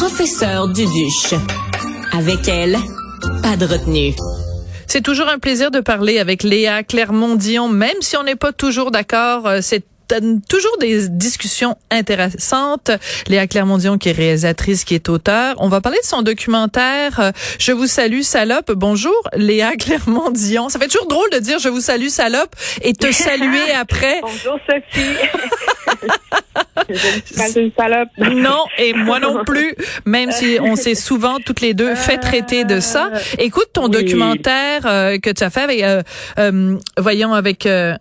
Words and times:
professeur 0.00 0.66
Duduche. 0.68 1.34
Avec 2.14 2.48
elle, 2.48 2.78
pas 3.42 3.58
de 3.58 3.66
retenue. 3.66 4.14
C'est 4.86 5.02
toujours 5.02 5.28
un 5.28 5.38
plaisir 5.38 5.70
de 5.70 5.80
parler 5.80 6.18
avec 6.18 6.42
Léa 6.42 6.82
Clermont-Dion, 6.82 7.68
même 7.68 8.00
si 8.00 8.16
on 8.16 8.22
n'est 8.22 8.34
pas 8.34 8.52
toujours 8.52 8.92
d'accord. 8.92 9.46
euh, 9.46 9.58
C'est 9.60 9.84
toujours 10.48 10.78
des 10.80 11.06
discussions 11.10 11.76
intéressantes. 11.90 12.90
Léa 13.28 13.46
Clermont-Dion, 13.46 13.98
qui 13.98 14.08
est 14.08 14.12
réalisatrice, 14.12 14.84
qui 14.84 14.94
est 14.94 15.10
auteure. 15.10 15.56
On 15.58 15.68
va 15.68 15.82
parler 15.82 15.98
de 16.02 16.06
son 16.08 16.22
documentaire 16.22 17.20
euh, 17.20 17.32
Je 17.58 17.72
vous 17.72 17.86
salue, 17.86 18.22
salope. 18.22 18.72
Bonjour, 18.72 19.14
Léa 19.36 19.72
Clermont-Dion. 19.78 20.70
Ça 20.70 20.78
fait 20.78 20.88
toujours 20.88 21.08
drôle 21.08 21.28
de 21.30 21.40
dire 21.40 21.58
Je 21.58 21.68
vous 21.68 21.82
salue, 21.82 22.08
salope, 22.08 22.56
et 22.80 22.94
te 22.94 23.12
saluer 23.12 23.70
après. 23.78 24.22
Bonjour, 24.22 24.58
Sophie. 24.66 26.08
Je 26.94 27.16
ne 27.16 27.22
suis 27.22 27.34
pas 27.34 27.60
une 27.60 27.72
salope. 27.78 28.08
Non, 28.18 28.64
et 28.78 28.92
moi 28.92 29.18
non 29.20 29.44
plus, 29.46 29.74
même 30.04 30.30
si 30.32 30.58
on 30.60 30.76
s'est 30.76 30.94
souvent 30.94 31.38
toutes 31.44 31.60
les 31.60 31.74
deux 31.74 31.94
fait 31.94 32.18
traiter 32.18 32.64
de 32.64 32.80
ça. 32.80 33.10
Écoute 33.38 33.68
ton 33.72 33.84
Oui. 33.84 33.90
documentaire 33.90 34.82
euh, 34.86 35.18
que 35.18 35.30
tu 35.30 35.42
as 35.44 35.50
fait 35.50 35.62
avec, 35.62 35.82
euh, 35.82 36.02
euh, 36.38 36.76
voyons, 36.98 37.32
avec 37.32 37.66
euh, 37.66 37.94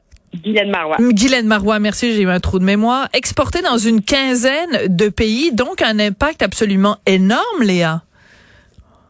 Guylaine 0.44 0.70
Marois. 0.70 0.97
Guylaine 0.99 1.47
Marois, 1.47 1.80
merci, 1.80 2.13
j'ai 2.13 2.21
eu 2.21 2.30
un 2.30 2.39
trou 2.39 2.59
de 2.59 2.63
mémoire, 2.63 3.09
exporté 3.13 3.61
dans 3.61 3.77
une 3.77 4.02
quinzaine 4.02 4.88
de 4.88 5.09
pays, 5.09 5.52
donc 5.53 5.81
un 5.81 5.99
impact 5.99 6.41
absolument 6.44 6.97
énorme, 7.05 7.61
Léa. 7.61 8.03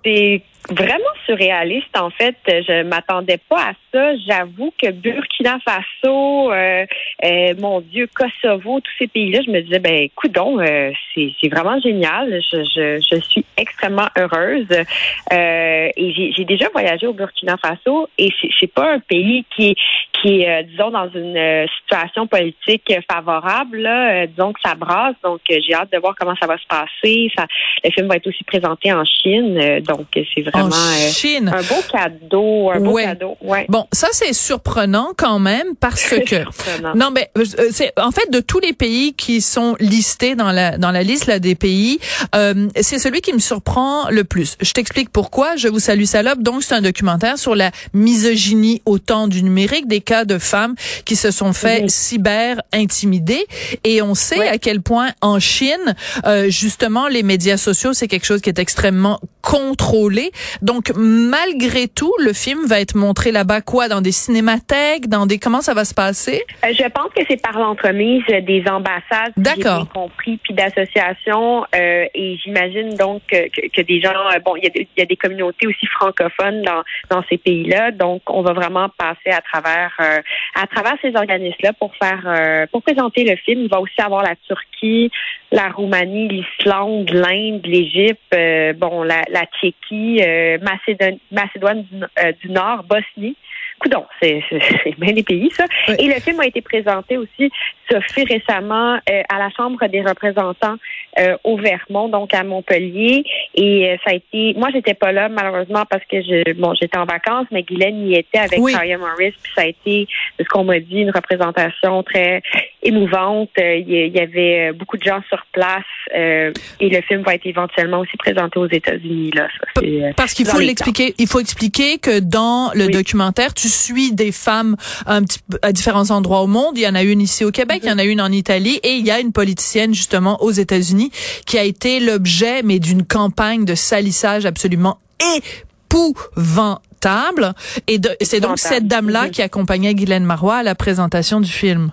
C'est 0.06 0.42
vraiment 0.72 1.14
surréaliste, 1.26 1.98
en 1.98 2.10
fait. 2.10 2.36
Je 2.48 2.84
m'attendais 2.84 3.40
pas 3.50 3.70
à 3.70 3.74
ça. 3.92 4.16
J'avoue 4.28 4.74
que 4.82 4.92
Burkina 4.92 5.58
Faso, 5.66 6.52
euh, 6.52 6.86
euh, 7.24 7.54
mon 7.60 7.82
Dieu, 7.82 8.08
Kosovo, 8.14 8.80
tous 8.80 8.92
ces 9.00 9.08
pays-là, 9.08 9.42
je 9.46 9.52
me 9.52 9.62
disais, 9.62 9.80
ben, 9.80 10.10
coudon, 10.16 10.60
euh, 10.60 10.92
c'est 11.14 11.50
vraiment 11.50 11.80
génial. 11.80 12.42
Je, 12.52 12.64
je, 12.64 13.02
je 13.12 13.20
suis 13.22 13.46
extrêmement 13.58 14.08
heureuse. 14.18 14.68
Euh, 14.72 15.90
et 15.96 16.34
j'ai 16.36 16.46
déjà 16.46 16.68
voyagé 16.70 17.08
au 17.08 17.14
Burkina 17.14 17.58
Faso 17.58 18.08
et 18.18 18.30
c'est 18.60 18.72
pas 18.72 18.94
un 18.94 19.00
pays 19.00 19.46
qui 19.56 19.76
qui 20.22 20.42
est, 20.42 20.50
euh, 20.50 20.64
disons, 20.64 20.92
dans 20.92 21.10
une 21.10 21.38
euh, 21.38 21.66
situation 21.82 22.28
politique 22.28 22.94
favorable. 23.10 23.78
Là. 23.78 24.28
Disons 24.28 24.54
ça 24.64 24.76
brasse, 24.76 25.16
donc 25.24 25.40
j'ai 25.48 25.74
hâte 25.74 25.92
de 25.94 25.98
voir 25.98 26.14
comment 26.18 26.36
ça 26.36 26.46
va 26.46 26.58
se 26.58 26.68
passer. 26.68 27.32
Ça, 27.38 27.46
le 27.84 27.90
film 27.92 28.08
va 28.08 28.16
être 28.16 28.28
aussi 28.28 28.44
présenté 28.44 28.92
en 28.92 29.06
Chine, 29.06 29.80
donc 29.82 30.08
c'est 30.14 30.42
vraiment 30.42 30.59
En 30.64 30.70
euh, 30.72 31.10
Chine. 31.12 31.52
un 31.54 31.62
beau 31.62 31.82
cadeau, 31.92 32.72
un 32.72 32.80
beau 32.80 32.92
Ouais. 32.92 33.04
cadeau. 33.04 33.38
Ouais. 33.42 33.66
Bon, 33.70 33.86
ça 33.92 34.08
c'est 34.12 34.34
surprenant 34.34 35.10
quand 35.18 35.40
même 35.40 35.76
parce 35.80 36.10
que 36.28 36.44
non 36.98 37.12
mais 37.12 37.30
euh, 37.38 37.44
c'est 37.72 37.92
en 38.00 38.12
fait 38.12 38.30
de 38.32 38.40
tous 38.40 38.60
les 38.60 38.74
pays 38.74 39.14
qui 39.14 39.42
sont 39.42 39.76
listés 39.80 40.36
dans 40.36 40.52
la 40.52 40.78
dans 40.78 40.92
la 40.92 41.04
liste 41.04 41.26
là 41.28 41.40
des 41.40 41.56
pays, 41.56 42.00
euh, 42.36 42.68
c'est 42.82 43.00
celui 43.00 43.22
qui 43.22 43.34
me 43.34 43.40
surprend 43.40 44.10
le 44.10 44.24
plus. 44.24 44.56
Je 44.62 44.72
t'explique 44.72 45.10
pourquoi. 45.12 45.56
Je 45.56 45.68
vous 45.68 45.80
salue 45.80 46.04
salope. 46.06 46.40
Donc 46.42 46.64
c'est 46.64 46.76
un 46.76 46.82
documentaire 46.82 47.38
sur 47.38 47.56
la 47.56 47.72
misogynie 47.94 48.82
au 48.86 49.00
temps 49.00 49.28
du 49.28 49.44
numérique, 49.44 49.88
des 49.88 50.02
cas 50.02 50.26
de 50.26 50.38
femmes 50.38 50.76
qui 51.06 51.16
se 51.16 51.32
sont 51.32 51.54
fait 51.54 51.90
cyber 51.90 52.62
intimider 52.74 53.46
et 53.84 54.02
on 54.02 54.16
sait 54.16 54.48
à 54.48 54.58
quel 54.58 54.82
point 54.82 55.10
en 55.22 55.40
Chine 55.40 55.96
euh, 56.26 56.50
justement 56.50 57.08
les 57.08 57.24
médias 57.24 57.58
sociaux 57.58 57.94
c'est 57.94 58.08
quelque 58.08 58.26
chose 58.26 58.42
qui 58.42 58.50
est 58.50 58.60
extrêmement 58.60 59.20
contrôlé. 59.42 60.32
Donc 60.62 60.92
malgré 60.96 61.88
tout, 61.88 62.14
le 62.20 62.34
film 62.34 62.66
va 62.66 62.80
être 62.80 62.96
montré 62.96 63.32
là-bas 63.32 63.62
quoi 63.62 63.88
dans 63.88 64.02
des 64.02 64.12
cinémathèques, 64.12 65.08
dans 65.08 65.26
des 65.26 65.40
comment 65.40 65.62
ça 65.62 65.74
va 65.74 65.86
se 65.86 65.94
passer? 65.94 66.44
Euh, 66.66 66.70
je 66.74 66.88
pense 66.90 67.10
que 67.16 67.22
c'est 67.30 67.42
par 67.42 67.58
l'entremise 67.60 68.24
des 68.28 68.64
ambassades, 68.70 69.34
D'accord. 69.38 69.88
compris, 69.94 70.38
puis 70.44 70.54
d'associations. 70.54 71.66
euh, 71.76 72.06
et 72.14 72.38
j'imagine 72.44 72.96
donc 72.96 73.22
que, 73.28 73.48
que- 73.50 73.68
que 73.70 73.82
des 73.82 74.02
gens, 74.02 74.14
euh, 74.34 74.40
bon, 74.44 74.56
il 74.56 74.64
y, 74.64 74.68
a 74.68 74.70
des- 74.70 74.88
il 74.96 75.00
y 75.00 75.04
a 75.04 75.06
des 75.06 75.16
communautés 75.16 75.68
aussi 75.68 75.86
francophones 75.88 76.62
dans, 76.64 76.84
dans 77.10 77.24
ces 77.30 77.38
pays-là. 77.38 77.92
Donc, 77.92 78.22
on 78.28 78.42
va 78.42 78.54
vraiment 78.54 78.88
passer 78.98 79.30
à 79.32 79.42
travers 79.42 79.92
euh, 80.00 80.20
à 80.56 80.68
travers 80.68 80.96
ces 81.02 81.16
organismes-là 81.16 81.74
pour 81.74 81.94
faire 81.96 82.22
euh, 82.26 82.66
pour 82.72 82.82
présenter 82.82 83.24
le 83.24 83.36
film. 83.38 83.62
Il 83.64 83.70
va 83.70 83.80
aussi 83.80 84.00
avoir 84.00 84.24
la 84.24 84.36
Turquie, 84.48 85.12
la 85.52 85.70
Roumanie, 85.70 86.28
l'Islande, 86.28 87.10
l'Inde, 87.12 87.62
l'Égypte, 87.66 88.20
euh, 88.34 88.74
bon, 88.74 89.04
la, 89.04 89.22
la 89.30 89.44
Tchéquie, 89.46 90.22
euh, 90.30 90.58
Macédoine, 90.62 91.18
Macédoine 91.32 91.84
du, 91.84 92.04
euh, 92.04 92.32
du 92.42 92.50
Nord, 92.50 92.84
Bosnie. 92.84 93.36
Coudon, 93.80 94.06
c'est 94.22 94.44
bien 94.98 95.14
des 95.14 95.24
pays, 95.24 95.50
ça. 95.52 95.66
Oui. 95.88 95.96
Et 96.00 96.08
le 96.08 96.20
film 96.20 96.40
a 96.42 96.46
été 96.46 96.62
présenté 96.62 97.18
aussi, 97.18 97.50
Sophie, 97.90 98.26
récemment 98.26 99.00
euh, 99.10 99.22
à 99.30 99.40
la 99.40 99.50
Chambre 99.52 99.88
des 99.88 100.02
représentants 100.02 100.76
euh, 101.18 101.38
au 101.46 101.56
Vermont, 101.58 102.10
donc 102.10 102.34
à 102.34 102.44
Montpellier. 102.44 103.24
Et 103.56 103.98
ça 104.04 104.12
a 104.12 104.16
été... 104.16 104.54
Moi, 104.58 104.70
j'étais 104.74 104.96
pas 104.96 105.14
là, 105.14 105.30
malheureusement, 105.30 105.84
parce 105.90 106.04
que 106.06 106.22
je, 106.22 106.54
bon, 106.60 106.74
j'étais 106.74 106.98
en 106.98 107.06
vacances, 107.06 107.48
mais 107.52 107.64
Guylaine 107.64 108.06
y 108.06 108.16
était 108.16 108.40
avec 108.40 108.60
Oui. 108.60 108.74
Kaya 108.74 108.98
Morris. 108.98 109.34
Puis 109.42 109.54
ça 109.56 109.62
a 109.62 109.68
été, 109.68 110.08
de 110.38 110.44
ce 110.44 110.50
qu'on 110.50 110.66
m'a 110.66 110.80
dit, 110.80 111.00
une 111.00 111.12
représentation 111.12 112.04
très 112.04 112.42
émouvante. 112.84 113.50
Euh, 113.60 113.76
Il 113.78 114.16
y, 114.16 114.20
avait 114.20 114.70
euh, 114.70 114.74
beaucoup 114.74 114.98
de 114.98 115.04
gens 115.04 115.22
sur 115.30 115.44
place. 115.52 115.84
euh, 116.16 116.52
et 116.80 116.90
le 116.90 117.02
film 117.02 117.22
va 117.24 117.36
être 117.36 117.46
éventuellement 117.46 118.00
aussi 118.00 118.16
présenté 118.18 118.58
aux 118.60 118.68
États-Unis. 118.70 119.32
Là, 119.36 119.48
ça, 119.76 119.82
euh, 119.84 120.12
Parce 120.16 120.34
qu'il 120.34 120.46
faut 120.48 120.60
l'expliquer, 120.60 121.14
il 121.18 121.28
faut 121.28 121.40
expliquer 121.40 121.98
que 122.00 122.20
dans 122.20 122.72
le 122.74 122.86
Oui. 122.86 122.92
documentaire, 122.92 123.54
tu 123.54 123.68
suis 123.68 124.12
des 124.14 124.32
femmes 124.32 124.76
un 125.06 125.24
petit 125.24 125.40
à 125.62 125.72
différents 125.72 126.10
endroits 126.12 126.42
au 126.42 126.48
monde. 126.48 126.78
Il 126.78 126.82
y 126.84 126.88
en 126.88 126.96
a 126.96 127.04
une 127.04 127.22
ici 127.22 127.44
au 127.46 127.52
Québec, 127.52 127.82
il 127.84 127.90
y 127.90 127.92
en 127.92 128.00
a 128.00 128.04
une 128.04 128.22
en 128.22 128.32
Italie 128.32 128.80
et 128.84 128.94
il 128.96 129.06
y 129.06 129.12
a 129.12 129.20
une 129.20 129.32
politicienne 129.34 129.94
justement 129.94 130.42
aux 130.42 130.52
États-Unis 130.52 131.12
qui 131.46 131.58
a 131.60 131.64
été 131.64 132.00
l'objet 132.00 132.64
mais 132.64 132.80
d'une 132.80 133.06
campagne 133.06 133.66
de 133.66 133.76
salissage 133.76 134.46
absolument 134.46 134.98
épouvantable. 135.38 137.54
Et 137.88 138.00
de- 138.00 138.16
c'est 138.22 138.40
donc 138.40 138.58
cette 138.60 138.88
dame-là 138.88 139.26
Mhm. 139.26 139.32
qui 139.32 139.42
accompagnait 139.42 139.94
Guylaine 139.94 140.24
Marois 140.26 140.58
à 140.58 140.64
la 140.64 140.76
présentation 140.76 141.40
du 141.42 141.52
film. 141.52 141.92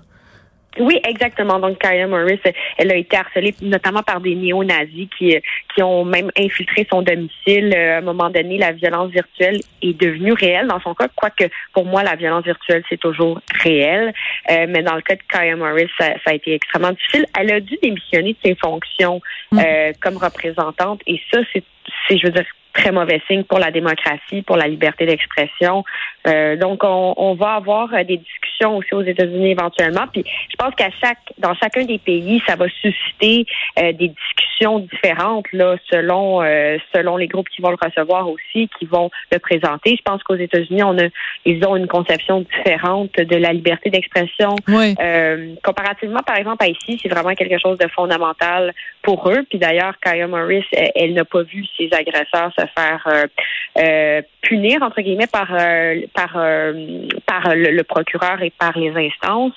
Oui, 0.78 1.00
exactement. 1.06 1.59
Donc, 1.59 1.78
Kaya 1.78 2.06
Morris, 2.06 2.41
elle 2.78 2.92
a 2.92 2.97
été 2.97 3.16
harcelée 3.16 3.54
notamment 3.62 4.03
par 4.03 4.20
des 4.20 4.34
néo-nazis 4.34 5.09
qui, 5.16 5.37
qui 5.75 5.82
ont 5.82 6.04
même 6.04 6.31
infiltré 6.38 6.87
son 6.91 7.03
domicile. 7.03 7.72
Euh, 7.75 7.97
À 7.97 7.98
un 7.98 8.03
moment 8.03 8.31
donné, 8.31 8.59
la 8.59 8.72
violence 8.72 9.10
virtuelle 9.10 9.59
est 9.82 9.98
devenue 9.98 10.32
réelle 10.32 10.66
dans 10.66 10.81
son 10.81 10.94
cas, 10.94 11.09
quoique 11.14 11.44
pour 11.72 11.84
moi, 11.87 12.03
la 12.03 12.16
violence 12.16 12.44
virtuelle, 12.44 12.82
c'est 12.88 13.00
toujours 13.00 13.41
réel. 13.62 14.12
Euh, 14.50 14.66
mais 14.69 14.82
dans 14.82 14.94
le 14.94 15.03
cas 15.03 15.14
de 15.14 15.22
Kaya 15.28 15.56
Morris, 15.56 15.88
ça, 15.98 16.12
ça 16.25 16.31
a 16.31 16.34
été 16.34 16.54
extrêmement 16.54 16.93
difficile. 16.93 17.26
Elle 17.38 17.53
a 17.53 17.60
dû 17.60 17.76
démissionner 17.82 18.32
de 18.32 18.38
ses 18.44 18.54
fonctions 18.56 19.20
Mm. 19.53 19.58
euh, 19.58 19.93
comme 20.00 20.16
représentante. 20.16 21.00
Et 21.06 21.20
ça, 21.32 21.41
c'est, 21.53 21.62
c'est, 22.08 22.19
je 22.19 22.26
veux 22.26 22.32
dire, 22.32 22.44
très 22.72 22.91
mauvais 22.91 23.22
signe 23.26 23.44
pour 23.44 23.58
la 23.58 23.70
démocratie, 23.70 24.43
pour 24.43 24.56
la 24.56 24.66
liberté 24.66 25.06
d'expression. 25.06 25.84
Euh, 26.26 26.56
donc, 26.56 26.82
on, 26.84 27.14
on 27.16 27.34
va 27.34 27.54
avoir 27.54 27.92
euh, 27.94 28.04
des 28.04 28.16
discussions 28.16 28.76
aussi 28.76 28.94
aux 28.94 29.03
États-Unis 29.03 29.50
éventuellement. 29.50 30.06
Puis, 30.12 30.25
je 30.26 30.56
pense 30.56 30.75
qu'à 30.75 30.91
chaque, 31.03 31.19
dans 31.38 31.54
chacun 31.54 31.84
des 31.84 31.98
pays, 31.98 32.42
ça 32.47 32.56
va 32.56 32.66
susciter 32.69 33.47
euh, 33.78 33.92
des 33.92 34.09
discussions 34.09 34.81
différentes 34.81 35.47
là, 35.53 35.76
selon 35.91 36.42
euh, 36.42 36.78
selon 36.94 37.16
les 37.16 37.26
groupes 37.26 37.48
qui 37.48 37.62
vont 37.62 37.70
le 37.70 37.78
recevoir 37.81 38.28
aussi, 38.28 38.69
qui 38.78 38.87
vont 38.87 39.10
le 39.31 39.38
présenter. 39.38 39.97
Je 39.97 40.03
pense 40.03 40.22
qu'aux 40.22 40.37
États-Unis, 40.37 40.82
on 40.82 40.98
a 40.98 41.09
ils 41.44 41.64
ont 41.66 41.76
une 41.76 41.87
conception 41.87 42.41
différente 42.41 43.12
de 43.16 43.37
la 43.37 43.53
liberté 43.53 43.91
d'expression. 43.91 44.56
Oui. 44.69 44.94
Euh, 45.00 45.54
comparativement, 45.62 46.20
par 46.26 46.37
exemple, 46.37 46.64
à 46.64 46.69
ici, 46.69 46.98
c'est 47.03 47.08
vraiment 47.08 47.34
quelque 47.34 47.58
chose 47.58 47.78
de 47.78 47.88
fondamental 47.88 48.72
pour 49.03 49.31
eux. 49.31 49.44
Puis 49.48 49.58
d'ailleurs, 49.58 49.94
Kaya 50.00 50.26
Morris, 50.26 50.64
elle, 50.72 50.91
elle 50.94 51.14
n'a 51.14 51.25
pas 51.25 51.43
vu 51.43 51.64
ses 51.76 51.91
agresseurs 51.93 52.53
se 52.58 52.64
faire 52.75 53.28
punir 54.47 54.82
entre 54.82 55.00
guillemets 55.00 55.26
par 55.26 55.48
euh, 55.53 56.00
par 56.16 56.32
euh, 56.37 57.06
par 57.27 57.54
le, 57.54 57.82
procureur 57.82 58.43
et 58.43 58.50
par 58.50 58.77
les 58.77 58.91
instances. 58.91 59.54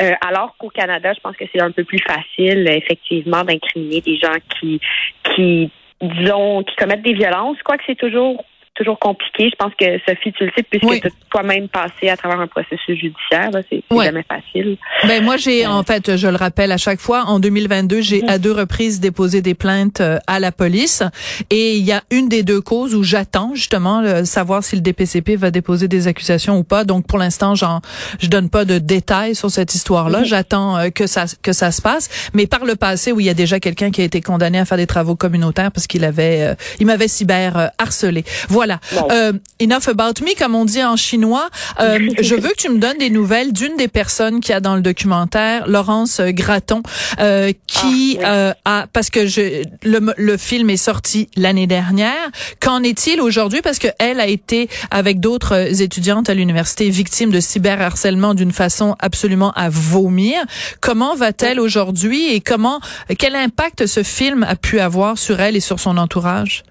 Euh, 0.00 0.12
alors 0.26 0.56
qu'au 0.58 0.70
Canada, 0.70 1.12
je 1.12 1.20
pense 1.20 1.36
que 1.36 1.44
c'est 1.52 1.60
un 1.60 1.70
peu 1.70 1.84
plus 1.84 2.00
facile, 2.00 2.68
effectivement, 2.68 3.44
d'incriminer 3.44 4.00
des 4.00 4.16
gens 4.16 4.38
qui 4.58 4.80
qui 5.22 5.70
disons 6.00 6.64
qui 6.64 6.74
commettent 6.76 7.02
des 7.02 7.12
violences. 7.14 7.58
Quoique 7.62 7.84
c'est 7.86 7.98
toujours 7.98 8.44
toujours 8.78 8.98
compliqué. 8.98 9.50
Je 9.50 9.56
pense 9.56 9.72
que 9.78 9.84
Sophie, 10.08 10.32
tu 10.32 10.44
le 10.44 10.52
sais, 10.56 10.62
puisque 10.62 10.84
Oui. 10.86 11.00
tu 11.00 11.08
as 11.08 11.10
toi-même 11.30 11.68
passé 11.68 12.08
à 12.08 12.16
travers 12.16 12.40
un 12.40 12.46
processus 12.46 12.98
judiciaire, 12.98 13.50
c'est 13.70 13.82
Ouais. 13.90 14.06
jamais 14.06 14.24
facile. 14.26 14.76
Ben 15.06 15.22
moi 15.22 15.36
j'ai 15.36 15.66
en 15.66 15.82
fait 15.82 16.16
je 16.16 16.28
le 16.28 16.36
rappelle 16.36 16.72
à 16.72 16.76
chaque 16.76 17.00
fois 17.00 17.24
en 17.26 17.38
2022 17.40 18.00
j'ai 18.00 18.26
à 18.28 18.38
deux 18.38 18.52
reprises 18.52 19.00
déposé 19.00 19.42
des 19.42 19.54
plaintes 19.54 20.00
euh, 20.00 20.18
à 20.26 20.40
la 20.40 20.52
police. 20.52 21.02
Et 21.50 21.76
il 21.76 21.84
y 21.84 21.92
a 21.92 22.02
une 22.10 22.28
des 22.28 22.42
deux 22.42 22.60
causes 22.60 22.94
où 22.94 23.02
j'attends 23.02 23.52
justement 23.54 24.00
euh, 24.02 24.24
savoir 24.24 24.62
si 24.64 24.76
le 24.76 24.82
DPCP 24.82 25.36
va 25.36 25.50
déposer 25.50 25.88
des 25.88 26.06
accusations 26.06 26.56
ou 26.58 26.64
pas. 26.64 26.84
Donc 26.84 27.06
pour 27.06 27.18
l'instant 27.18 27.54
j'en 27.54 27.80
je 28.20 28.28
donne 28.28 28.48
pas 28.50 28.64
de 28.64 28.78
détails 28.78 29.34
sur 29.34 29.50
cette 29.50 29.74
histoire 29.74 30.08
là 30.10 30.22
j'attends 30.24 30.76
euh, 30.78 30.90
que 30.90 31.06
ça 31.06 31.24
que 31.42 31.52
ça 31.52 31.70
se 31.70 31.82
passe. 31.82 32.30
Mais 32.34 32.46
par 32.46 32.64
le 32.64 32.76
passé 32.76 33.12
où 33.12 33.20
il 33.20 33.26
y 33.26 33.30
a 33.30 33.34
déjà 33.34 33.58
quelqu'un 33.60 33.90
qui 33.90 34.00
a 34.00 34.04
été 34.04 34.20
condamné 34.20 34.58
à 34.58 34.64
faire 34.64 34.78
des 34.78 34.86
travaux 34.86 35.16
communautaires 35.16 35.72
parce 35.72 35.86
qu'il 35.86 36.04
avait 36.04 36.42
euh, 36.42 36.54
il 36.80 36.86
m'avait 36.86 37.08
cyber 37.08 37.56
euh, 37.56 37.66
harcelé. 37.78 38.24
Voilà 38.48 38.67
Voilà. 38.68 39.14
Euh, 39.14 39.32
enough 39.60 39.88
about 39.88 40.22
me, 40.22 40.36
comme 40.38 40.54
on 40.54 40.64
dit 40.64 40.82
en 40.82 40.96
chinois. 40.96 41.48
Euh, 41.80 41.98
je 42.20 42.34
veux 42.34 42.50
que 42.50 42.56
tu 42.56 42.68
me 42.68 42.78
donnes 42.78 42.98
des 42.98 43.10
nouvelles 43.10 43.52
d'une 43.52 43.76
des 43.76 43.88
personnes 43.88 44.40
qui 44.40 44.52
a 44.52 44.60
dans 44.60 44.74
le 44.74 44.82
documentaire, 44.82 45.66
Laurence 45.66 46.20
Gratton, 46.20 46.82
euh, 47.20 47.52
qui 47.66 48.18
ah, 48.24 48.54
a, 48.64 48.86
parce 48.92 49.10
que 49.10 49.26
je, 49.26 49.62
le, 49.82 50.12
le 50.16 50.36
film 50.36 50.70
est 50.70 50.76
sorti 50.76 51.28
l'année 51.36 51.66
dernière. 51.66 52.30
Qu'en 52.60 52.82
est-il 52.82 53.20
aujourd'hui? 53.20 53.62
Parce 53.62 53.78
que 53.78 53.88
elle 53.98 54.20
a 54.20 54.26
été, 54.26 54.68
avec 54.90 55.20
d'autres 55.20 55.80
étudiantes 55.82 56.28
à 56.30 56.34
l'université, 56.34 56.90
victime 56.90 57.30
de 57.30 57.40
cyberharcèlement 57.40 58.34
d'une 58.34 58.52
façon 58.52 58.96
absolument 58.98 59.52
à 59.52 59.68
vomir. 59.68 60.40
Comment 60.80 61.14
va-t-elle 61.14 61.60
aujourd'hui 61.60 62.32
et 62.32 62.40
comment, 62.40 62.80
quel 63.18 63.34
impact 63.34 63.86
ce 63.86 64.02
film 64.02 64.42
a 64.42 64.56
pu 64.56 64.80
avoir 64.80 65.18
sur 65.18 65.40
elle 65.40 65.56
et 65.56 65.60
sur 65.60 65.80
son 65.80 65.96
entourage? 65.96 66.64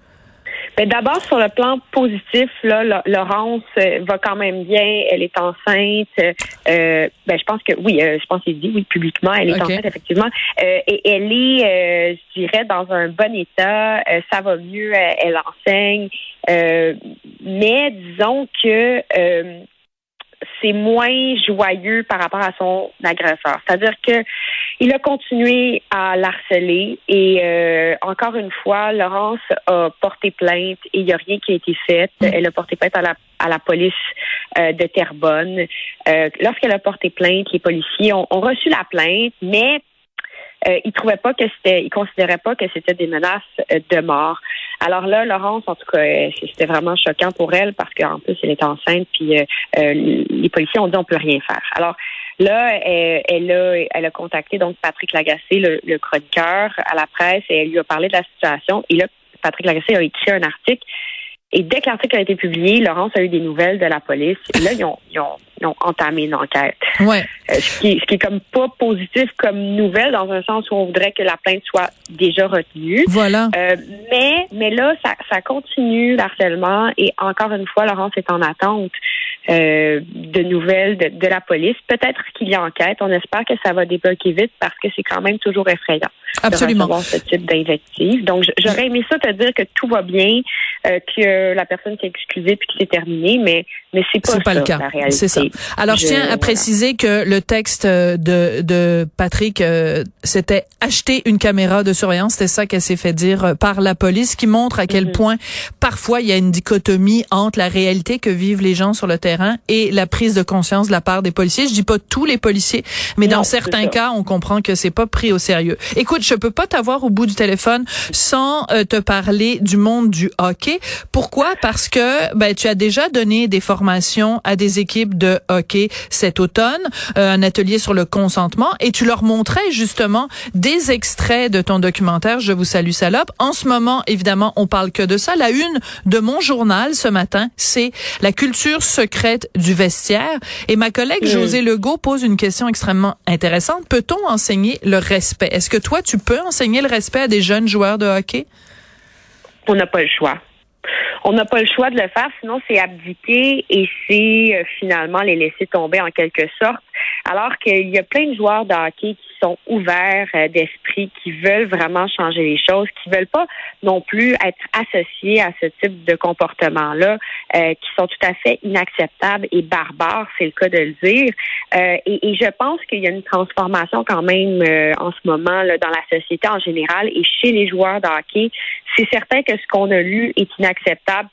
Ben, 0.78 0.88
d'abord, 0.88 1.20
sur 1.24 1.40
le 1.40 1.48
plan 1.48 1.80
positif, 1.90 2.48
là, 2.62 3.02
Laurence 3.04 3.64
euh, 3.78 3.98
va 4.08 4.16
quand 4.18 4.36
même 4.36 4.62
bien. 4.62 5.02
Elle 5.10 5.24
est 5.24 5.36
enceinte. 5.36 6.06
Euh, 6.20 7.08
ben, 7.26 7.36
je 7.36 7.42
pense 7.44 7.60
que 7.64 7.72
oui, 7.80 8.00
euh, 8.00 8.16
je 8.20 8.26
pense 8.26 8.44
qu'il 8.44 8.60
dit 8.60 8.70
oui 8.72 8.84
publiquement. 8.84 9.34
Elle 9.34 9.50
est 9.50 9.60
enceinte 9.60 9.84
effectivement, 9.84 10.28
et 10.62 11.00
elle 11.04 11.32
est, 11.32 12.14
je 12.14 12.40
dirais, 12.40 12.64
dans 12.64 12.86
un 12.92 13.08
bon 13.08 13.34
état. 13.34 14.04
ça 14.32 14.40
va 14.40 14.56
mieux. 14.56 14.92
Elle, 14.94 15.36
enseigne, 15.36 16.10
mais 16.46 17.90
disons 17.90 18.46
que 18.62 19.02
c'est 20.60 20.72
moins 20.72 21.34
joyeux 21.46 22.04
par 22.04 22.20
rapport 22.20 22.40
à 22.40 22.52
son 22.58 22.90
agresseur. 23.04 23.58
C'est-à-dire 23.66 23.94
que 24.06 24.24
il 24.80 24.92
a 24.92 24.98
continué 24.98 25.82
à 25.90 26.16
l'harceler 26.16 26.98
et 27.08 27.40
euh, 27.42 27.96
encore 28.02 28.36
une 28.36 28.50
fois, 28.62 28.92
Laurence 28.92 29.40
a 29.66 29.90
porté 30.00 30.30
plainte 30.30 30.78
et 30.92 31.00
il 31.00 31.04
n'y 31.04 31.12
a 31.12 31.16
rien 31.16 31.38
qui 31.38 31.52
a 31.52 31.54
été 31.56 31.76
fait. 31.86 32.10
Mm. 32.20 32.26
Elle 32.32 32.46
a 32.46 32.50
porté 32.52 32.76
plainte 32.76 32.96
à 32.96 33.02
la, 33.02 33.14
à 33.38 33.48
la 33.48 33.58
police 33.58 33.92
euh, 34.58 34.72
de 34.72 34.86
Terrebonne. 34.86 35.66
Euh, 36.08 36.30
Lorsqu'elle 36.40 36.72
a 36.72 36.78
porté 36.78 37.10
plainte, 37.10 37.48
les 37.52 37.58
policiers 37.58 38.12
ont, 38.12 38.26
ont 38.30 38.40
reçu 38.40 38.68
la 38.68 38.84
plainte, 38.88 39.34
mais 39.42 39.82
euh, 40.66 40.78
ils 40.84 40.92
trouvaient 40.92 41.16
pas 41.16 41.34
que 41.34 41.44
c'était, 41.56 41.84
ils 41.84 41.90
considéraient 41.90 42.38
pas 42.38 42.56
que 42.56 42.64
c'était 42.74 42.94
des 42.94 43.06
menaces 43.06 43.42
euh, 43.72 43.78
de 43.90 44.00
mort. 44.00 44.40
Alors 44.80 45.06
là, 45.06 45.24
Laurence, 45.24 45.64
en 45.66 45.74
tout 45.74 45.86
cas, 45.92 45.98
euh, 45.98 46.30
c'était 46.40 46.66
vraiment 46.66 46.94
choquant 46.94 47.32
pour 47.32 47.52
elle 47.52 47.74
parce 47.74 47.92
qu'en 47.94 48.20
plus, 48.20 48.36
elle 48.42 48.50
est 48.50 48.62
enceinte, 48.62 49.08
puis 49.12 49.38
euh, 49.38 49.44
les 49.94 50.48
policiers 50.48 50.80
ont 50.80 50.88
dit 50.88 50.96
on 50.96 51.04
peut 51.04 51.16
rien 51.16 51.40
faire. 51.40 51.62
Alors 51.74 51.96
là, 52.38 52.78
elle, 52.84 53.50
a, 53.50 53.76
elle 53.90 54.04
a 54.04 54.10
contacté 54.10 54.58
donc 54.58 54.76
Patrick 54.80 55.12
Lagacé, 55.12 55.58
le, 55.58 55.80
le 55.84 55.98
chroniqueur, 55.98 56.70
à 56.86 56.94
la 56.94 57.06
presse, 57.06 57.42
et 57.48 57.62
elle 57.62 57.70
lui 57.70 57.78
a 57.78 57.84
parlé 57.84 58.08
de 58.08 58.12
la 58.12 58.22
situation. 58.34 58.84
Et 58.88 58.94
là, 58.96 59.06
Patrick 59.42 59.66
Lagacé 59.66 59.96
a 59.96 60.02
écrit 60.02 60.30
un 60.30 60.42
article. 60.42 60.84
Et 61.50 61.62
dès 61.62 61.80
que 61.80 61.88
l'article 61.88 62.16
a 62.16 62.20
été 62.20 62.36
publié, 62.36 62.80
Laurence 62.80 63.12
a 63.16 63.22
eu 63.22 63.28
des 63.28 63.40
nouvelles 63.40 63.78
de 63.78 63.86
la 63.86 64.00
police. 64.00 64.38
Là, 64.62 64.72
ils 64.72 64.84
ont 64.84 65.36
ont 65.66 65.74
entamé 65.80 66.24
une 66.24 66.34
enquête. 66.34 66.76
Ouais. 67.00 67.24
Euh, 67.50 67.54
ce, 67.54 67.80
qui, 67.80 67.98
ce 67.98 68.06
qui 68.06 68.14
est 68.14 68.18
comme 68.18 68.40
pas 68.40 68.68
positif 68.78 69.30
comme 69.36 69.58
nouvelle 69.58 70.12
dans 70.12 70.30
un 70.30 70.42
sens 70.42 70.70
où 70.70 70.74
on 70.74 70.86
voudrait 70.86 71.12
que 71.12 71.22
la 71.22 71.36
plainte 71.36 71.62
soit 71.64 71.90
déjà 72.10 72.46
retenue. 72.46 73.04
Voilà. 73.08 73.48
Euh, 73.56 73.76
mais 74.10 74.46
mais 74.52 74.70
là 74.70 74.94
ça, 75.04 75.14
ça 75.30 75.40
continue 75.40 76.16
l'harcèlement 76.16 76.90
et 76.96 77.12
encore 77.18 77.52
une 77.52 77.66
fois 77.66 77.86
Laurence 77.86 78.12
est 78.16 78.30
en 78.30 78.42
attente 78.42 78.92
euh, 79.48 80.00
de 80.14 80.42
nouvelles 80.42 80.98
de, 80.98 81.08
de 81.08 81.26
la 81.26 81.40
police. 81.40 81.76
Peut-être 81.86 82.20
qu'il 82.34 82.48
y 82.48 82.54
a 82.54 82.62
enquête. 82.62 82.98
On 83.00 83.10
espère 83.10 83.44
que 83.46 83.54
ça 83.64 83.72
va 83.72 83.86
débloquer 83.86 84.32
vite 84.32 84.52
parce 84.60 84.74
que 84.82 84.88
c'est 84.94 85.02
quand 85.02 85.22
même 85.22 85.38
toujours 85.38 85.68
effrayant. 85.68 86.10
Absolument. 86.42 86.86
De 86.86 87.02
ce 87.02 87.16
type 87.16 87.46
d'invective. 87.46 88.24
Donc 88.24 88.44
j'aurais 88.58 88.86
aimé 88.86 89.04
ça 89.10 89.18
te 89.18 89.30
dire 89.32 89.52
que 89.54 89.62
tout 89.74 89.88
va 89.88 90.02
bien, 90.02 90.40
euh, 90.86 91.00
que 91.16 91.54
la 91.54 91.64
personne 91.64 91.96
s'est 92.00 92.06
excusée 92.06 92.56
puis 92.56 92.68
que 92.68 92.74
c'est 92.78 92.90
terminé, 92.90 93.38
mais 93.38 93.64
mais 93.94 94.02
c'est 94.12 94.20
pas, 94.20 94.38
pas 94.40 94.54
le 94.54 94.62
cas. 94.62 94.78
C'est 95.08 95.28
ça. 95.28 95.40
Alors, 95.76 95.96
je, 95.96 96.06
tiens 96.06 96.28
à 96.30 96.36
préciser 96.36 96.94
que 96.94 97.24
le 97.24 97.40
texte 97.40 97.86
de, 97.86 98.62
de 98.62 99.06
Patrick, 99.16 99.60
euh, 99.60 100.04
c'était 100.24 100.64
acheter 100.80 101.22
une 101.26 101.38
caméra 101.38 101.82
de 101.82 101.92
surveillance. 101.92 102.32
C'était 102.32 102.48
ça 102.48 102.66
qu'elle 102.66 102.82
s'est 102.82 102.96
fait 102.96 103.12
dire 103.12 103.44
euh, 103.44 103.54
par 103.54 103.80
la 103.80 103.94
police, 103.94 104.36
qui 104.36 104.46
montre 104.46 104.78
à 104.78 104.86
quel 104.86 105.06
mhm. 105.06 105.12
point 105.12 105.36
parfois 105.80 106.20
il 106.20 106.28
y 106.28 106.32
a 106.32 106.36
une 106.36 106.50
dichotomie 106.50 107.24
entre 107.30 107.58
la 107.58 107.68
réalité 107.68 108.18
que 108.18 108.30
vivent 108.30 108.60
les 108.60 108.74
gens 108.74 108.92
sur 108.92 109.06
le 109.06 109.18
terrain 109.18 109.56
et 109.68 109.90
la 109.90 110.06
prise 110.06 110.34
de 110.34 110.42
conscience 110.42 110.86
de 110.86 110.92
la 110.92 111.00
part 111.00 111.22
des 111.22 111.30
policiers. 111.30 111.68
Je 111.68 111.74
dis 111.74 111.82
pas 111.82 111.98
tous 111.98 112.24
les 112.24 112.38
policiers, 112.38 112.84
mais 113.16 113.28
dans 113.28 113.44
certains 113.44 113.86
cas, 113.86 114.12
on 114.14 114.22
comprend 114.22 114.62
que 114.62 114.74
c'est 114.74 114.90
pas 114.90 115.06
pris 115.06 115.32
au 115.32 115.38
sérieux. 115.38 115.76
Écoute, 115.96 116.22
je 116.22 116.34
peux 116.34 116.50
pas 116.50 116.66
t'avoir 116.66 117.04
au 117.04 117.10
bout 117.10 117.26
du 117.26 117.34
téléphone 117.34 117.84
sans 118.12 118.66
euh, 118.70 118.84
te 118.84 118.96
parler 118.96 119.58
du 119.60 119.76
monde 119.76 120.10
du 120.10 120.30
hockey. 120.38 120.80
Pourquoi? 121.12 121.54
Parce 121.60 121.88
que 121.88 122.34
ben 122.34 122.54
tu 122.54 122.68
as 122.68 122.74
déjà 122.74 123.08
donné 123.08 123.48
des 123.48 123.60
formations 123.60 124.40
à 124.44 124.56
des 124.56 124.78
équipes 124.78 125.16
de 125.16 125.37
hockey 125.48 125.88
cet 126.10 126.40
automne, 126.40 126.82
euh, 127.16 127.32
un 127.32 127.42
atelier 127.42 127.78
sur 127.78 127.94
le 127.94 128.04
consentement, 128.04 128.70
et 128.80 128.92
tu 128.92 129.04
leur 129.04 129.22
montrais 129.22 129.70
justement 129.70 130.28
des 130.54 130.90
extraits 130.90 131.50
de 131.52 131.62
ton 131.62 131.78
documentaire 131.78 132.40
Je 132.40 132.52
vous 132.52 132.64
salue 132.64 132.90
salope. 132.90 133.30
En 133.38 133.52
ce 133.52 133.68
moment, 133.68 134.02
évidemment, 134.06 134.52
on 134.56 134.66
parle 134.66 134.90
que 134.90 135.02
de 135.02 135.16
ça. 135.16 135.36
La 135.36 135.50
une 135.50 135.80
de 136.06 136.18
mon 136.18 136.40
journal 136.40 136.94
ce 136.94 137.08
matin, 137.08 137.48
c'est 137.56 137.92
la 138.20 138.32
culture 138.32 138.82
secrète 138.82 139.50
du 139.54 139.74
vestiaire. 139.74 140.38
Et 140.68 140.76
ma 140.76 140.90
collègue 140.90 141.24
José 141.24 141.62
Legault 141.62 141.98
pose 141.98 142.22
une 142.22 142.36
question 142.36 142.68
extrêmement 142.68 143.16
intéressante. 143.26 143.86
Peut-on 143.88 144.28
enseigner 144.28 144.78
le 144.82 144.98
respect? 144.98 145.48
Est-ce 145.50 145.70
que 145.70 145.76
toi, 145.76 146.02
tu 146.02 146.18
peux 146.18 146.40
enseigner 146.40 146.80
le 146.80 146.88
respect 146.88 147.20
à 147.20 147.28
des 147.28 147.42
jeunes 147.42 147.68
joueurs 147.68 147.98
de 147.98 148.06
hockey? 148.06 148.46
On 149.66 149.74
n'a 149.74 149.86
pas 149.86 150.02
le 150.02 150.08
choix 150.08 150.38
on 151.24 151.32
n'a 151.32 151.44
pas 151.44 151.60
le 151.60 151.66
choix 151.66 151.90
de 151.90 152.00
le 152.00 152.08
faire, 152.08 152.28
sinon 152.40 152.60
c'est 152.68 152.78
abdiquer 152.78 153.64
et 153.68 153.88
c'est 154.08 154.56
euh, 154.56 154.62
finalement 154.78 155.20
les 155.20 155.36
laisser 155.36 155.66
tomber 155.66 156.00
en 156.00 156.10
quelque 156.10 156.48
sorte. 156.60 156.82
Alors 157.24 157.56
qu'il 157.58 157.88
y 157.88 157.98
a 157.98 158.02
plein 158.02 158.26
de 158.26 158.34
joueurs 158.34 158.64
de 158.64 158.74
qui 158.96 159.16
sont 159.42 159.58
ouverts 159.66 160.28
euh, 160.34 160.48
d'esprit, 160.48 161.10
qui 161.22 161.32
veulent 161.32 161.68
vraiment 161.68 162.06
changer 162.08 162.42
les 162.42 162.58
choses, 162.58 162.88
qui 163.02 163.10
veulent 163.10 163.26
pas 163.26 163.46
non 163.82 164.00
plus 164.00 164.32
être 164.32 164.58
associés 164.72 165.40
à 165.40 165.52
ce 165.60 165.66
type 165.82 166.04
de 166.04 166.16
comportement-là, 166.16 167.18
euh, 167.54 167.74
qui 167.74 167.88
sont 167.98 168.06
tout 168.06 168.26
à 168.26 168.34
fait 168.34 168.58
inacceptables 168.62 169.48
et 169.52 169.62
barbares, 169.62 170.28
c'est 170.38 170.46
le 170.46 170.50
cas 170.50 170.68
de 170.68 170.78
le 170.78 170.94
dire. 171.02 171.32
Euh, 171.74 171.96
et, 172.06 172.30
et, 172.30 172.34
je 172.34 172.50
pense 172.58 172.80
qu'il 172.88 173.00
y 173.00 173.06
a 173.06 173.10
une 173.10 173.22
transformation 173.22 174.04
quand 174.04 174.22
même 174.22 174.62
en 174.98 175.12
ce 175.12 175.18
moment 175.24 175.62
là, 175.62 175.76
dans 175.78 175.88
la 175.88 176.18
société 176.18 176.48
en 176.48 176.58
général 176.58 177.08
et 177.08 177.22
chez 177.24 177.52
les 177.52 177.68
joueurs 177.68 178.00
de. 178.00 178.08
C'est 178.96 179.08
certain 179.12 179.42
que 179.42 179.52
ce 179.52 179.66
qu'on 179.70 179.90
a 179.90 180.00
lu 180.00 180.32
est 180.36 180.48
inacceptable, 180.58 180.67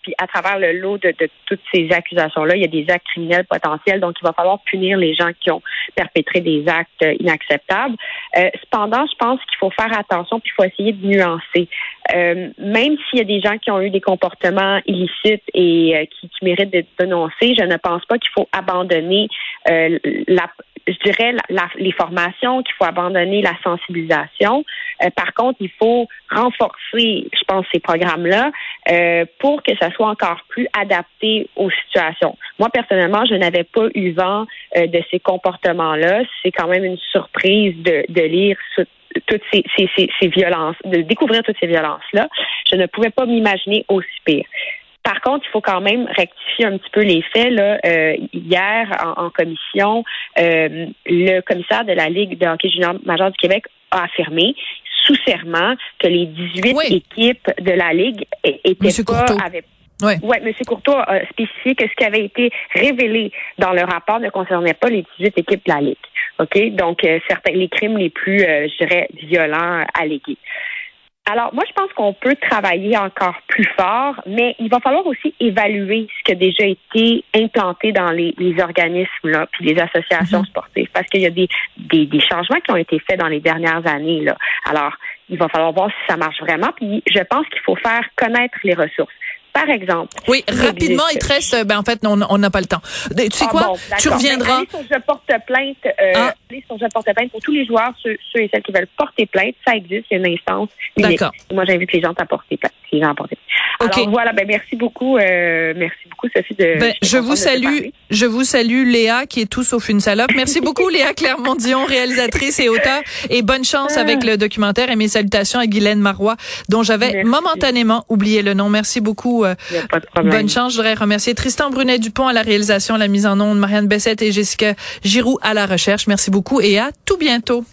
puis 0.02 0.14
à 0.18 0.28
travers 0.28 0.60
le 0.60 0.74
lot 0.74 0.98
de, 0.98 1.14
toutes 1.46 1.62
ces 1.74 1.92
accusations-là, 1.92 2.56
il 2.56 2.62
y 2.62 2.66
a 2.66 2.68
des 2.68 2.86
actes 2.90 3.06
criminels 3.08 3.46
potentiels, 3.46 4.00
donc 4.00 4.16
il 4.22 4.26
va 4.26 4.34
falloir 4.34 4.60
punir 4.64 4.98
les 4.98 5.14
gens 5.14 5.30
qui 5.40 5.52
ont 5.52 5.62
perpétré 5.96 6.42
des 6.42 6.66
actes 6.68 7.06
inacceptables. 7.20 7.96
Euh, 8.38 8.50
cependant, 8.62 9.06
je 9.08 9.16
pense 9.18 9.40
qu'il 9.42 9.58
faut 9.60 9.72
faire 9.72 9.98
attention 9.98 10.40
puis 10.40 10.52
il 10.52 10.56
faut 10.56 10.70
essayer 10.70 10.92
de 10.92 11.06
nuancer. 11.06 11.68
Euh, 12.16 12.50
même 12.58 12.96
s'il 13.10 13.20
y 13.20 13.22
a 13.22 13.26
des 13.26 13.42
gens 13.42 13.58
qui 13.58 13.72
ont 13.72 13.82
eu 13.82 13.90
des 13.90 14.02
comportements 14.02 14.80
illicites 14.86 15.44
et 15.54 15.96
euh, 15.96 16.06
qui, 16.06 16.30
méritent 16.42 16.70
d'être 16.70 16.90
dénoncés, 17.00 17.56
je 17.58 17.64
ne 17.64 17.78
pense 17.78 18.06
pas 18.06 18.18
qu'il 18.18 18.30
faut 18.36 18.48
abandonner 18.52 19.28
la, 19.68 20.48
je 20.88 20.94
dirais 21.04 21.34
les 21.78 21.92
formations, 21.92 22.62
qu'il 22.62 22.76
faut 22.76 22.86
abandonner 22.86 23.42
la 23.42 23.54
sensibilisation. 23.64 24.64
par 25.16 25.34
contre, 25.34 25.58
il 25.60 25.72
faut 25.80 26.08
renforcer, 26.30 27.28
je 27.34 27.44
pense, 27.48 27.66
ces 27.74 27.80
programmes-là 27.80 28.52
pour 29.40 29.64
que 29.64 29.76
ça 29.80 29.92
soit 29.92 30.08
encore 30.08 30.42
plus 30.50 30.68
adapté 30.80 31.50
aux 31.56 31.72
situations. 31.72 32.38
Moi, 32.60 32.70
personnellement, 32.70 33.26
je 33.26 33.36
n'avais 33.36 33.64
pas 33.64 33.88
eu 33.96 34.12
vent 34.12 34.46
de 34.76 35.02
ces 35.10 35.20
comportements-là. 35.20 36.24
C'est 36.44 36.52
quand 36.52 36.68
même 36.68 36.86
une 36.86 37.00
surprise 37.12 37.76
de, 37.84 38.06
de 38.10 38.22
lire 38.22 38.58
toutes 39.28 39.42
ces, 39.52 39.64
ces, 39.78 40.10
ces, 40.20 40.28
violences, 40.28 40.76
de 40.84 41.02
découvrir 41.02 41.42
toutes 41.44 41.58
ces 41.60 41.68
violences-là. 41.68 42.28
Je 42.70 42.76
ne 42.76 42.86
pouvais 42.88 43.10
pas 43.10 43.26
m'imaginer 43.26 43.86
aussi 43.88 44.08
pire. 44.24 44.46
Par 45.06 45.22
contre, 45.22 45.46
il 45.48 45.52
faut 45.52 45.62
quand 45.62 45.82
même 45.82 46.08
rectifier 46.08 46.66
un 46.66 46.80
petit 46.80 46.90
peu 46.92 47.02
les 47.02 47.22
faits. 47.32 47.52
Là. 47.52 47.78
Euh, 47.86 48.16
hier, 48.34 48.90
en, 49.18 49.30
commission, 49.30 50.04
euh, 50.40 50.88
le 51.06 51.42
commissaire 51.42 51.86
de 51.86 51.94
la 51.94 52.10
Ligue 52.10 52.40
de 52.40 52.48
hockey 52.48 52.70
junior 52.70 52.96
majeur 53.06 53.30
du 53.30 53.38
Québec 53.38 53.66
a 53.92 54.06
affirmé 54.06 54.56
sous 55.04 55.16
serment 55.28 55.76
que 56.00 56.08
les 56.08 56.26
18 56.26 56.92
équipes 56.92 57.52
de 57.62 57.72
la 57.72 57.94
Ligue 57.94 58.26
étaient 58.44 59.04
pas, 59.06 59.26
avaient 59.46 59.64
oui, 60.02 60.14
ouais, 60.24 60.42
M. 60.44 60.52
Courtois 60.68 61.04
a 61.04 61.26
spécifié 61.28 61.74
que 61.76 61.88
ce 61.88 61.96
qui 61.96 62.04
avait 62.04 62.26
été 62.26 62.52
révélé 62.74 63.32
dans 63.60 63.72
le 63.72 63.82
rapport 63.82 64.20
ne 64.20 64.30
concernait 64.30 64.74
pas 64.74 64.90
les 64.90 65.06
18 65.20 65.38
équipes 65.38 65.66
de 65.66 65.72
la 65.72 65.80
Ligue. 65.80 65.98
OK? 66.40 66.76
Donc, 66.76 67.04
euh, 67.06 67.20
certains, 67.30 67.54
les 67.54 67.70
crimes 67.70 67.98
les 67.98 68.10
plus, 68.10 68.42
euh, 68.42 68.68
je 68.68 68.86
dirais, 68.86 69.08
violents 69.14 69.86
allégués. 69.94 70.38
Alors, 71.28 71.52
moi, 71.56 71.64
je 71.68 71.74
pense 71.74 71.92
qu'on 71.94 72.14
peut 72.14 72.36
travailler 72.36 72.96
encore 72.98 73.36
plus 73.48 73.68
fort, 73.76 74.22
mais 74.28 74.56
il 74.60 74.70
va 74.70 74.80
falloir 74.80 75.06
aussi 75.08 75.34
évaluer 75.40 76.08
ce 76.20 76.24
qui 76.24 76.32
a 76.34 76.36
déjà 76.36 76.66
été 76.66 77.24
implanté 77.34 77.92
dans 77.92 78.12
les, 78.12 78.34
organismes 78.62 79.30
là, 79.30 79.48
puis 79.52 79.66
les 79.66 79.82
associations 79.82 80.40
mhm. 80.40 80.46
sportives, 80.46 80.90
parce 80.94 81.08
qu'il 81.08 81.22
y 81.22 81.26
a 81.26 81.32
des, 81.32 81.48
des, 81.78 82.06
des, 82.06 82.20
changements 82.20 82.60
qui 82.64 82.72
ont 82.72 82.76
été 82.76 83.00
faits 83.00 83.20
dans 83.20 83.28
les 83.28 83.40
dernières 83.40 83.86
années. 83.88 84.22
Là. 84.22 84.38
Alors, 84.70 84.94
il 85.28 85.40
va 85.40 85.48
falloir 85.50 85.72
voir 85.72 85.90
si 85.90 85.98
ça 86.08 86.16
marche 86.16 86.40
vraiment. 86.42 86.72
Puis, 86.76 87.02
je 87.08 87.22
pense 87.24 87.48
qu'il 87.48 87.62
faut 87.62 87.76
faire 87.76 88.08
connaître 88.16 88.60
les 88.64 88.76
ressources 88.76 89.14
par 89.56 89.70
exemple. 89.70 90.10
Oui, 90.28 90.44
rapidement, 90.50 91.08
il 91.14 91.18
te 91.18 91.28
reste, 91.28 91.66
ben 91.66 91.80
en 91.80 91.84
fait, 91.84 92.00
on 92.06 92.38
n'a 92.38 92.50
pas 92.50 92.60
le 92.60 92.66
temps. 92.66 92.82
Tu 93.18 93.24
sais 93.32 93.46
Ah 93.48 93.52
quoi? 93.52 93.62
bon, 93.62 93.78
tu 93.98 94.10
reviendras. 94.10 94.48
Ben, 94.48 94.56
allez 94.58 94.68
sur 94.70 94.80
Je 94.98 95.02
porte 95.02 95.32
plainte. 95.48 95.78
Euh, 95.86 96.12
Ah. 96.14 96.34
Allez 96.52 96.64
sur 96.68 96.78
Je 96.78 96.86
porte 96.94 97.06
plainte 97.16 97.32
pour 97.32 97.40
tous 97.42 97.54
les 97.54 97.66
joueurs, 97.66 97.94
ceux, 98.04 98.18
ceux 98.34 98.42
et 98.42 98.50
celles 98.54 98.62
qui 98.64 98.74
veulent 98.74 98.88
porter 98.98 99.26
plainte. 99.26 99.56
Ça 99.66 99.74
existe, 99.76 100.06
il 100.12 100.18
y 100.20 100.24
a 100.24 100.28
une 100.28 100.34
instance. 100.34 100.70
D'accord. 100.98 101.32
Moi, 101.54 101.64
j'invite 101.66 101.92
les 101.94 102.02
gens 102.02 102.14
à 102.18 102.26
porter 102.26 102.58
plainte. 102.58 102.74
Les 102.92 103.00
gens 103.00 103.12
à 103.12 103.16
porter 103.16 103.38
plainte. 103.38 103.90
OK. 103.90 103.98
Alors 103.98 104.10
voilà, 104.10 104.32
ben 104.34 104.46
merci 104.48 104.76
beaucoup, 104.76 105.18
euh, 105.18 105.74
merci 105.76 105.98
beaucoup 106.10 106.28
Sophie 106.36 106.56
de. 106.56 106.80
Ben, 106.80 106.94
je 107.02 107.18
vous 107.18 107.36
salue, 107.36 107.88
je 108.10 108.26
vous 108.26 108.44
salue 108.44 108.86
Léa 108.86 109.26
qui 109.26 109.42
est 109.42 109.46
tout 109.50 109.64
sauf 109.64 109.90
une 109.90 110.00
salope. 110.00 110.32
Merci 110.36 110.62
beaucoup 110.62 110.88
Léa 110.90 111.14
Clermont-Dion, 111.14 111.86
réalisatrice 111.86 112.60
et 112.60 112.70
auteure 112.70 113.02
et 113.30 113.42
bonne 113.42 113.64
chance 113.66 113.98
avec 113.98 114.24
le 114.24 114.38
documentaire 114.38 114.90
et 114.90 114.96
mes 114.96 115.08
salutations 115.10 115.60
à 115.60 115.68
Guylaine 115.68 116.00
Marois 116.00 116.36
dont 116.70 116.84
j'avais 116.84 117.24
momentanément 117.24 118.06
oublié 118.10 118.42
le 118.42 118.54
nom. 118.54 118.70
Merci 118.70 119.02
beaucoup. 119.02 119.45
Euh. 119.46 119.56
Bonne 120.24 120.50
chance. 120.50 120.74
Je 120.74 120.78
voudrais 120.78 120.94
remercier 120.94 121.34
Tristan 121.36 121.70
Brunet 121.70 122.00
Dupont 122.00 122.28
à 122.28 122.34
la 122.34 122.42
réalisation, 122.42 122.98
la 122.98 123.08
mise 123.08 123.26
en 123.26 123.40
onde, 123.40 123.60
Marianne 123.60 123.88
Bessette 123.88 124.22
et 124.22 124.32
Jessica 124.32 124.74
Giroux 125.04 125.38
à 125.42 125.54
la 125.54 125.66
recherche. 125.66 126.08
Merci 126.08 126.32
beaucoup 126.32 126.62
et 126.62 126.80
à 126.80 126.92
tout 127.06 127.18
bientôt. 127.18 127.66